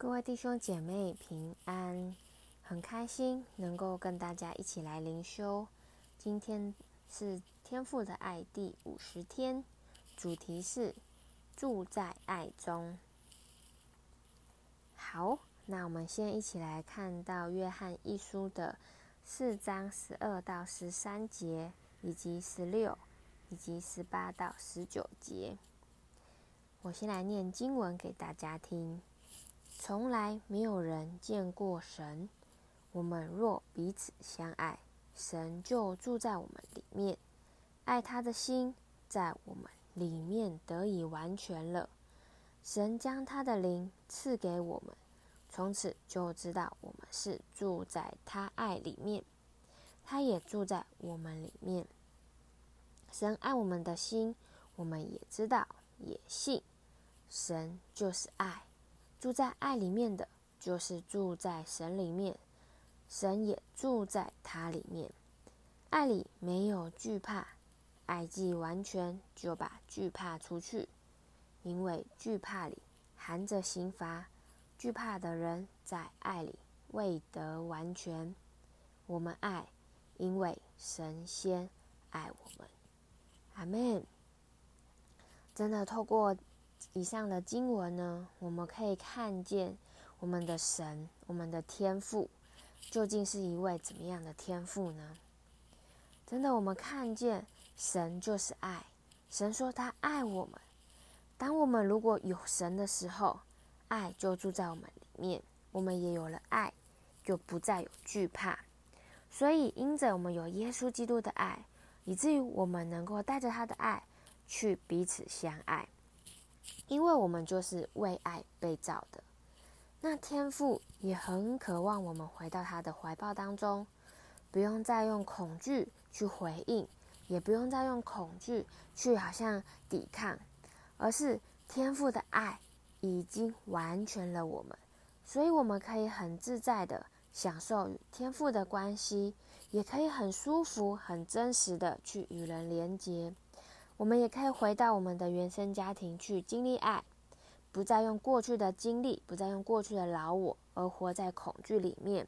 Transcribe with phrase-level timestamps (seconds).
[0.00, 2.14] 各位弟兄姐妹平安，
[2.62, 5.66] 很开心能够跟大家一起来灵修。
[6.16, 6.72] 今天
[7.10, 9.64] 是天父的爱第五十天，
[10.16, 10.94] 主题是
[11.56, 12.96] 住在爱中。
[14.94, 18.78] 好，那我们先一起来看到约翰一书的
[19.24, 21.72] 四章十二到十三节，
[22.02, 22.96] 以及十六
[23.48, 25.58] 以及十八到十九节。
[26.82, 29.02] 我先来念经文给大家听。
[29.80, 32.28] 从来没有人见过神。
[32.90, 34.76] 我们若彼此相爱，
[35.14, 37.16] 神就住在我们里面，
[37.84, 38.74] 爱他的心
[39.08, 39.64] 在我们
[39.94, 41.88] 里面得以完全了。
[42.64, 44.94] 神将他的灵赐给我们，
[45.48, 49.22] 从此就知道我们是住在他爱里面，
[50.04, 51.86] 他也住在我们里面。
[53.12, 54.34] 神爱我们的心，
[54.74, 55.66] 我们也知道，
[55.98, 56.60] 也信。
[57.30, 58.64] 神就是爱。
[59.20, 60.28] 住在爱里面的，
[60.60, 62.38] 就是住在神里面，
[63.08, 65.10] 神也住在他里面。
[65.90, 67.46] 爱里没有惧怕，
[68.06, 70.88] 爱既完全，就把惧怕除去，
[71.64, 72.78] 因为惧怕里
[73.16, 74.28] 含着刑罚。
[74.78, 76.54] 惧怕的人在爱里
[76.92, 78.32] 未得完全。
[79.06, 79.66] 我们爱，
[80.18, 81.68] 因为神先
[82.10, 82.68] 爱我们。
[83.54, 84.06] 阿门。
[85.56, 86.36] 真的透过。
[86.94, 89.76] 以上的经文呢，我们可以看见
[90.20, 92.28] 我们的神，我们的天父，
[92.90, 95.16] 究竟是一位怎么样的天父呢？
[96.26, 98.84] 真的，我们看见神就是爱，
[99.30, 100.60] 神说他爱我们。
[101.36, 103.40] 当我们如果有神的时候，
[103.88, 106.72] 爱就住在我们里面，我们也有了爱，
[107.22, 108.58] 就不再有惧怕。
[109.30, 111.64] 所以，因着我们有耶稣基督的爱，
[112.04, 114.02] 以至于我们能够带着他的爱
[114.46, 115.86] 去彼此相爱。
[116.86, 119.22] 因为我们就是为爱被造的，
[120.00, 123.86] 那天父也很渴望我们回到他的怀抱当中，
[124.50, 126.88] 不用再用恐惧去回应，
[127.26, 130.38] 也不用再用恐惧去好像抵抗，
[130.96, 132.58] 而是天父的爱
[133.00, 134.76] 已经完全了我们，
[135.24, 139.34] 所以我们可以很自在的享受与天父的关系，
[139.70, 143.34] 也可以很舒服、很真实的去与人连结。
[143.98, 147.02] 我们也可以回到我们的原生家庭去经历爱，
[147.72, 152.26] 不再用过去的经历，不再用过去的老我而活在恐惧里面。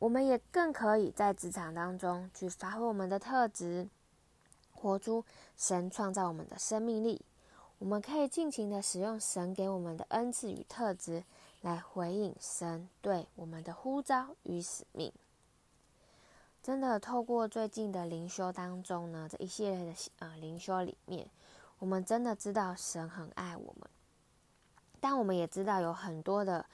[0.00, 3.88] 我们也更可以在职场当中去发挥我们的特质，
[4.72, 5.24] 活出
[5.56, 7.22] 神创造我们的生命力。
[7.78, 11.22] 我们可以尽情的使用神给我们的恩赐与特质，
[11.60, 15.12] 来回应神对我们的呼召与使命。
[16.62, 21.28] 真的，透过最近的灵修当中呢，这一系列的呃灵修里面，
[21.80, 23.90] 我们真的知道神很爱我们，
[25.00, 26.64] 但我们也知道有很多的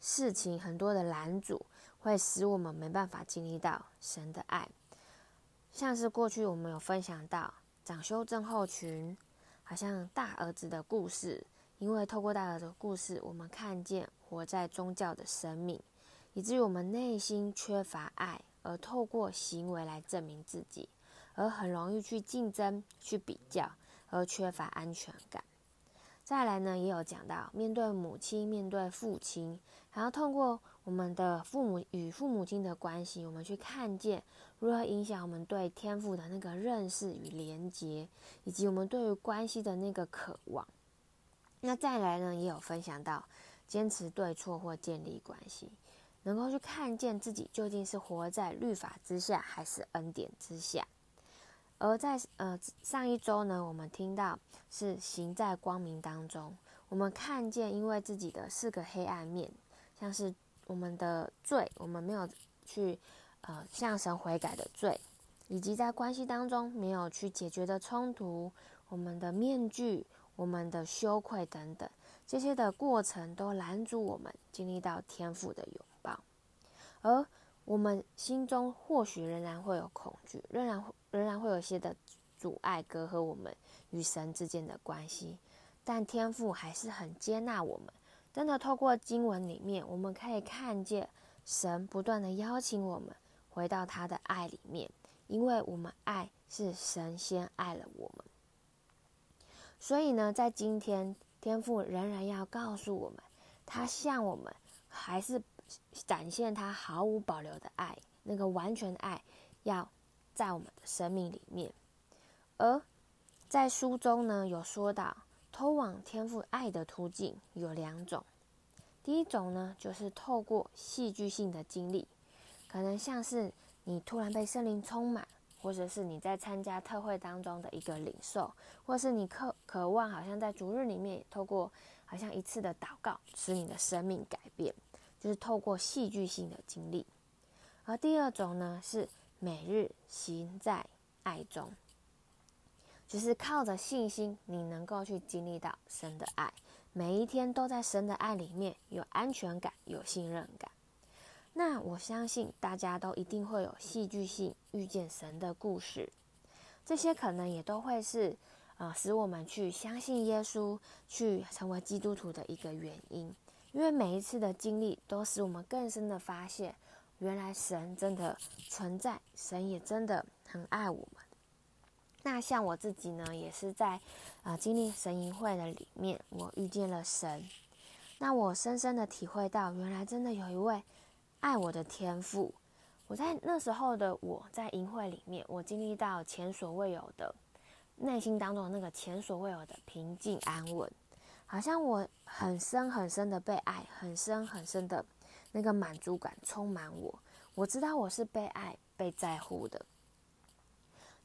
[0.00, 1.64] 事情，很多的拦阻，
[2.00, 4.68] 会使我们没办法经历到神的爱。
[5.72, 7.54] 像是过去我们有分享到
[7.86, 9.16] 长修症候群，
[9.64, 11.42] 好像大儿子的故事，
[11.78, 15.80] 因为透过大儿子的故事，我们看见活在宗教的生命，
[16.34, 18.38] 以至于我们内心缺乏爱。
[18.62, 20.88] 而透过行为来证明自己，
[21.34, 23.70] 而很容易去竞争、去比较，
[24.10, 25.42] 而缺乏安全感。
[26.24, 29.58] 再来呢，也有讲到面对母亲、面对父亲，
[29.92, 34.22] 然后透过我们的父母与父母亲的关系，我们去看见
[34.58, 38.06] 如何影响我们对天赋的那个认识与连结，
[38.44, 40.68] 以及我们对于关系的那个渴望。
[41.60, 43.24] 那再来呢，也有分享到
[43.66, 45.70] 坚持对错或建立关系。
[46.28, 50.86] 能够去看见自己究竟是活在律法之下还是恩典之下，
[51.78, 54.38] 而在呃上一周呢，我们听到
[54.70, 56.54] 是行在光明当中，
[56.90, 59.50] 我们看见因为自己的四个黑暗面，
[59.98, 60.34] 像是
[60.66, 62.28] 我们的罪，我们没有
[62.66, 62.98] 去
[63.40, 65.00] 呃向神悔改的罪，
[65.46, 68.52] 以及在关系当中没有去解决的冲突，
[68.90, 70.06] 我们的面具，
[70.36, 71.88] 我们的羞愧等等，
[72.26, 75.87] 这些的过程都拦阻我们经历到天赋的永。
[77.02, 77.26] 而
[77.64, 81.94] 我们心中或许仍然会有恐惧，仍然仍然会有一些的
[82.36, 83.54] 阻碍隔阂我们
[83.90, 85.38] 与神之间的关系，
[85.84, 87.92] 但天父还是很接纳我们。
[88.32, 91.08] 真的透过经文里面，我们可以看见
[91.44, 93.14] 神不断的邀请我们
[93.50, 94.90] 回到他的爱里面，
[95.26, 98.24] 因为我们爱是神先爱了我们。
[99.78, 103.18] 所以呢，在今天，天父仍然要告诉我们，
[103.66, 104.54] 他向我们
[104.88, 105.42] 还是。
[106.06, 109.22] 展现他毫无保留的爱，那个完全的爱，
[109.62, 109.88] 要
[110.34, 111.72] 在我们的生命里面。
[112.56, 112.80] 而
[113.48, 115.16] 在书中呢，有说到
[115.52, 118.24] 通往天赋爱的途径有两种。
[119.02, 122.06] 第一种呢，就是透过戏剧性的经历，
[122.68, 123.50] 可能像是
[123.84, 125.26] 你突然被圣灵充满，
[125.62, 128.52] 或者是你在参加特会当中的一个领受，
[128.84, 131.72] 或是你渴渴望，好像在主日里面透过
[132.04, 134.74] 好像一次的祷告，使你的生命改变，
[135.20, 137.04] 就是透过戏剧性的经历。
[137.84, 140.84] 而第二种呢，是每日行在
[141.22, 141.72] 爱中，
[143.08, 146.52] 就是靠着信心，你能够去经历到神的爱。
[146.92, 150.70] 每一天都在神的爱里面有安全感、有信任感。
[151.52, 156.08] 那我相信大家都一定会有戏剧性遇见神的故事，
[156.84, 158.36] 这些可能也都会是
[158.76, 160.78] 呃使我们去相信耶稣、
[161.08, 163.34] 去成为基督徒的一个原因。
[163.72, 166.74] 因为每一次的经历都使我们更深的发现，
[167.18, 168.36] 原来神真的
[168.68, 171.22] 存在，神也真的很爱我们。
[172.22, 174.00] 那像我自己呢，也是在
[174.42, 177.48] 啊、经历神营会的里面，我遇见了神。
[178.18, 180.82] 那我深深的体会到，原来真的有一位
[181.40, 182.52] 爱我的天父。
[183.06, 187.34] 我在那时候的我在营会里面，我经历到前所未有的
[187.96, 190.90] 内心当中那个前所未有的平静安稳，
[191.48, 195.04] 好像我很深很深的被爱，很深很深的
[195.50, 197.18] 那个满足感充满我。
[197.54, 199.84] 我知道我是被爱、被在乎的。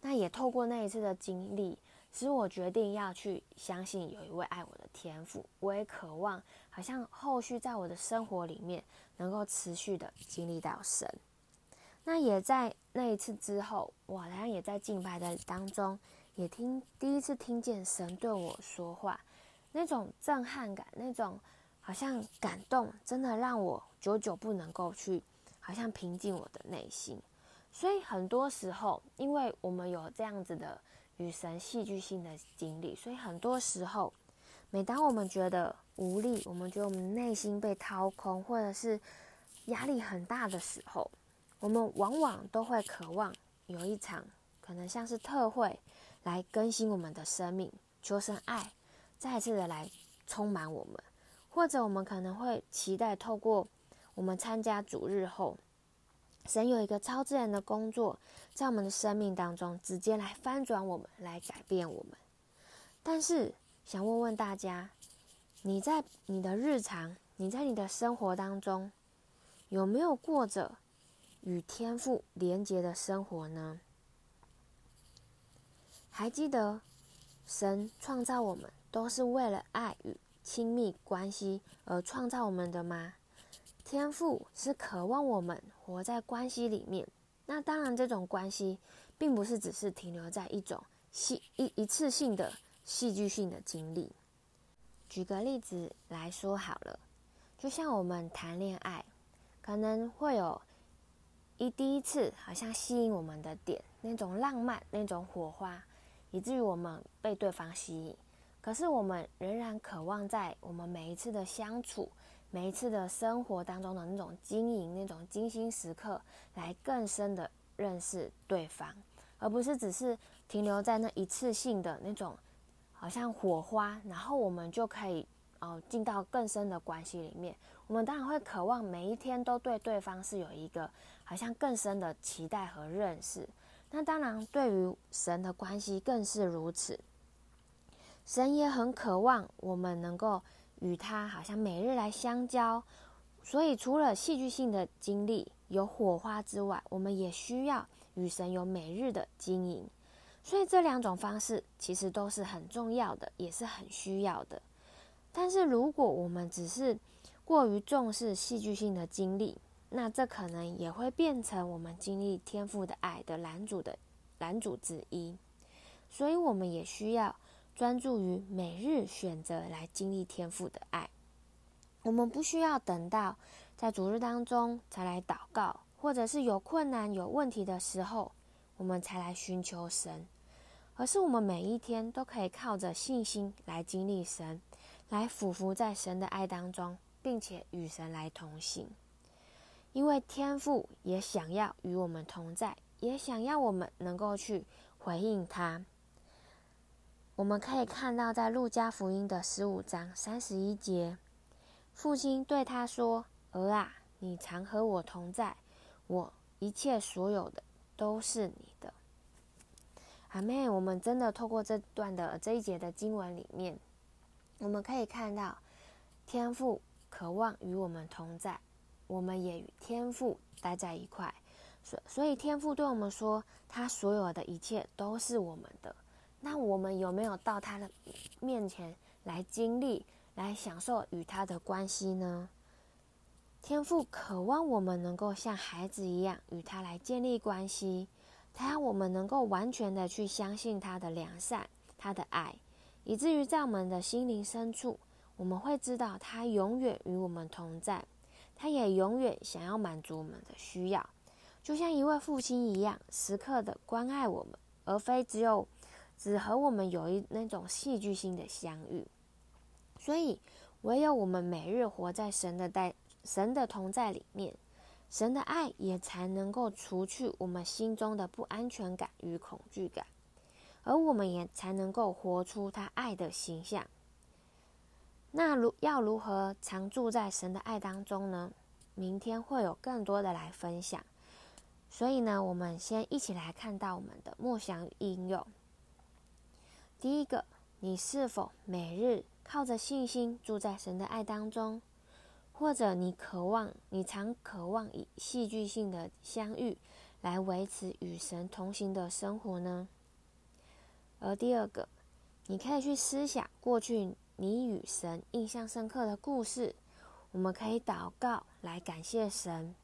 [0.02, 1.78] 那也透过那一次的经历，
[2.14, 5.46] 使我决定要去相信有一位爱我的天赋。
[5.60, 8.82] 我也渴望，好像后续在我的生活里面
[9.18, 11.08] 能够持续的经历到神。
[12.06, 16.00] 那也在那一次之后，我好像也在敬拜的当中，
[16.36, 19.20] 也听第一次听见神对我说话，
[19.74, 21.38] 那种震撼感，那种
[21.82, 25.22] 好像感动，真的让我久久不能够去，
[25.60, 27.22] 好像平静我的内心。
[27.72, 30.80] 所以很多时候，因为我们有这样子的
[31.18, 34.14] 与神戏剧性的经历，所以很多时候，
[34.70, 39.00] 每当我们觉得无力，我们觉得我们内心被掏空，或者是
[39.66, 41.10] 压力很大的时候，
[41.60, 43.34] 我们往往都会渴望
[43.66, 44.24] 有一场
[44.62, 45.80] 可能像是特会
[46.24, 47.72] 来更新我们的生命，
[48.04, 48.72] 求神爱
[49.24, 49.90] 再次的来
[50.28, 51.02] 充满我们，
[51.50, 53.66] 或者我们可能会期待透过
[54.16, 55.58] 我们参加主日后。
[56.46, 58.20] 神有一个超自然的工作，
[58.54, 62.18] 在我们的生命当中，直接来翻转我们，来改变我们。
[63.02, 63.56] 但是，
[63.86, 64.90] 想问问大家，
[65.62, 68.92] 你在你的日常，你在你的生活当中，
[69.70, 70.76] 有没有过着
[71.44, 73.80] 与天赋连结的生活呢？
[76.10, 76.82] 还记得，
[77.46, 83.14] 神创造我们都是为了爱与亲密关系而创造我们的吗？
[83.84, 87.06] 天赋是渴望我们活在关系里面，
[87.46, 88.78] 那当然，这种关系
[89.18, 90.82] 并不是只是停留在一种
[91.12, 92.52] 戏一一次性的
[92.86, 94.12] 戏剧性的经历。
[95.10, 96.98] 举个例子来说好了，
[97.58, 99.04] 就像我们谈恋爱，
[99.62, 100.60] 可能会有
[101.58, 105.84] 一第一次好像吸引我们的点，那种浪漫，那种火花，
[106.34, 108.14] 以至于我们被对方吸引。
[108.60, 112.12] 可是我们仍然渴望在我们每一次的相处。
[112.56, 116.22] 每一次的生活当中的那种经营，那种精心时刻，
[116.54, 118.88] 来更深的认识对方，
[119.40, 120.16] 而不是只是
[120.48, 122.38] 停留在那一次性的那种，
[122.92, 125.28] 好像火花，然后我们就可以
[125.62, 127.56] 哦进到更深的关系里面。
[127.88, 130.88] 我们当然会渴望每一天都对对方是有一个
[131.24, 133.50] 好像更深的期待和认识。
[133.96, 137.00] 那当然，对于神的关系更是如此。
[138.26, 140.42] 神也很渴望我们能够。
[140.80, 142.84] 与他好像每日来相交，
[143.42, 149.88] 所以除了戏剧性的经历有火花之外，我们也需要与神有每日的经营。
[150.44, 154.62] 所以这两种方式其实都是很重要的，也是很需要的。
[155.32, 157.00] 但是如果我们只是
[157.46, 159.58] 过于重视戏剧性的经历，
[159.94, 163.98] 那这可能也会变成我们经历天父的爱的拦阻的
[164.40, 165.38] 拦阻之一。
[166.10, 167.36] 所以我们也需要。
[167.76, 171.10] 专注于每日选择来经历天父的爱，
[172.04, 173.36] 我们不需要等到
[173.76, 178.32] 在主日当中才来祷告，或者是有困难、有问题的时候，
[178.78, 180.28] 我们才来寻求神，
[180.98, 184.62] 而是我们每一天都可以靠着信心来经历神，
[185.10, 188.88] 来俯伏在神的爱当中，并且与神来同行。
[189.94, 194.66] 因为天父也想要与我们同在，也想要我们能够去
[194.98, 195.86] 回应他。
[197.36, 201.18] 我们可以看到，在路加福音的十五章三十一节，
[201.94, 205.56] 父亲对他说：“儿啊，你常和我同在，
[206.08, 207.64] 我一切所有的
[207.96, 208.94] 都是你的。”
[210.30, 213.80] 阿妹，我们真的透过这段的这一节的经文里面，
[214.58, 215.58] 我们可以看到
[216.26, 218.60] 天父渴望与我们同在，
[219.08, 221.34] 我们也与天父待在一块。
[221.84, 225.96] 所所以，天父对我们说，他所有的一切都是我们的。
[226.40, 227.90] 那我们有没有到他的
[228.40, 230.06] 面前来经历、
[230.36, 232.50] 来享受与他的关系呢？
[233.62, 238.10] 天父渴望我们能够像孩子一样与他来建立关系，
[238.54, 242.54] 他让我们能够完全的去相信他的良善、他的爱，
[243.06, 245.00] 以至于在我们的心灵深处，
[245.38, 248.04] 我们会知道他永远与我们同在，
[248.56, 251.10] 他也永远想要满足我们的需要。
[251.64, 255.68] 就像一位父亲一样，时刻的关爱我们，而非只有
[256.18, 259.08] 只和我们有一那种戏剧性的相遇。
[259.98, 260.38] 所以，
[260.82, 262.94] 唯有我们每日活在神的带、
[263.24, 264.54] 神的同在里面，
[265.10, 270.06] 神的爱也才能够除去我们心中的不安全感与恐惧感，
[270.84, 273.88] 而我们也才能够活出他爱的形象。
[275.36, 278.52] 那如要如何常住在神的爱当中呢？
[278.94, 281.04] 明天会有更多的来分享。
[281.90, 285.44] 所以呢，我们先一起来看到我们的默想与应用。
[287.00, 287.46] 第一个，
[287.80, 291.82] 你是否每日靠着信心住在神的爱当中？
[292.52, 296.78] 或者你渴望，你常渴望以戏剧性的相遇
[297.22, 299.88] 来维持与神同行的生活呢？
[301.20, 301.90] 而第二个，
[302.46, 306.76] 你可以去思想过去你与神印象深刻的故事，
[307.32, 309.76] 我们可以祷告来感谢神。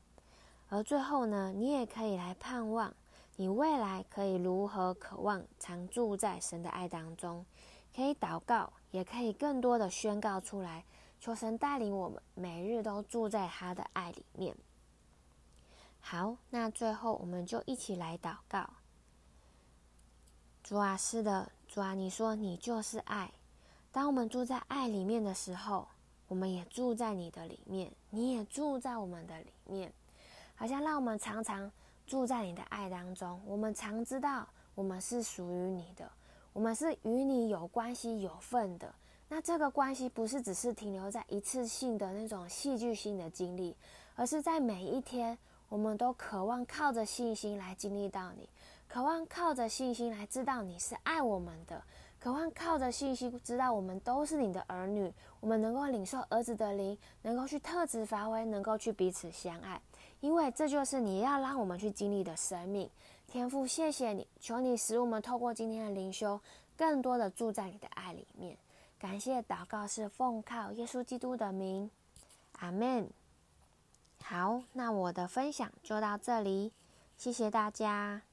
[0.69, 2.93] 而最后呢，你也可以来盼望，
[3.35, 7.45] 你未来可以如何渴望常住在神的爱当中，
[7.95, 10.83] 可以祷告，也可以更多的宣告出来，
[11.19, 14.55] 求神带领我们每日都住在他的爱里面。
[16.01, 18.69] 好，那最后我们就一起来祷告。
[20.63, 23.31] 主啊，是的，主啊，你说你就是爱，
[23.91, 25.87] 当我们住在爱里面的时候，
[26.27, 29.91] 我们也住在你的里面，你也住在我们的里面。
[30.55, 31.71] 好像让我们常常
[32.05, 36.11] 住在你的爱当中，我们常知道我们是属于你的，
[36.53, 38.93] 我们是与你有关系有份的。
[39.27, 43.75] 那这个关系不是只是停留在一次性的那种戏剧性的经历，
[44.15, 45.37] 而是在每一天，
[45.69, 48.49] 我们都渴望靠着信心来经历到你，
[48.87, 51.81] 渴望靠着信心来知道你是爱我们的，
[52.19, 59.81] 渴望靠着信心知道我们都是你的儿女，我们能够领受儿子的灵，能够去特质发挥，能够去彼此相爱。
[60.19, 62.89] 因为这就是你要让我们去经历的生命。
[63.25, 66.41] 天父，谢谢你，求你使我们透过今天的灵修，
[66.75, 68.57] 更多的住在你的爱里面。
[68.99, 71.89] 感谢祷告是奉靠耶稣基督的名，
[72.59, 73.09] 阿门。
[74.21, 76.73] 好，那我的分享就到这里，
[77.17, 78.28] 谢谢大家。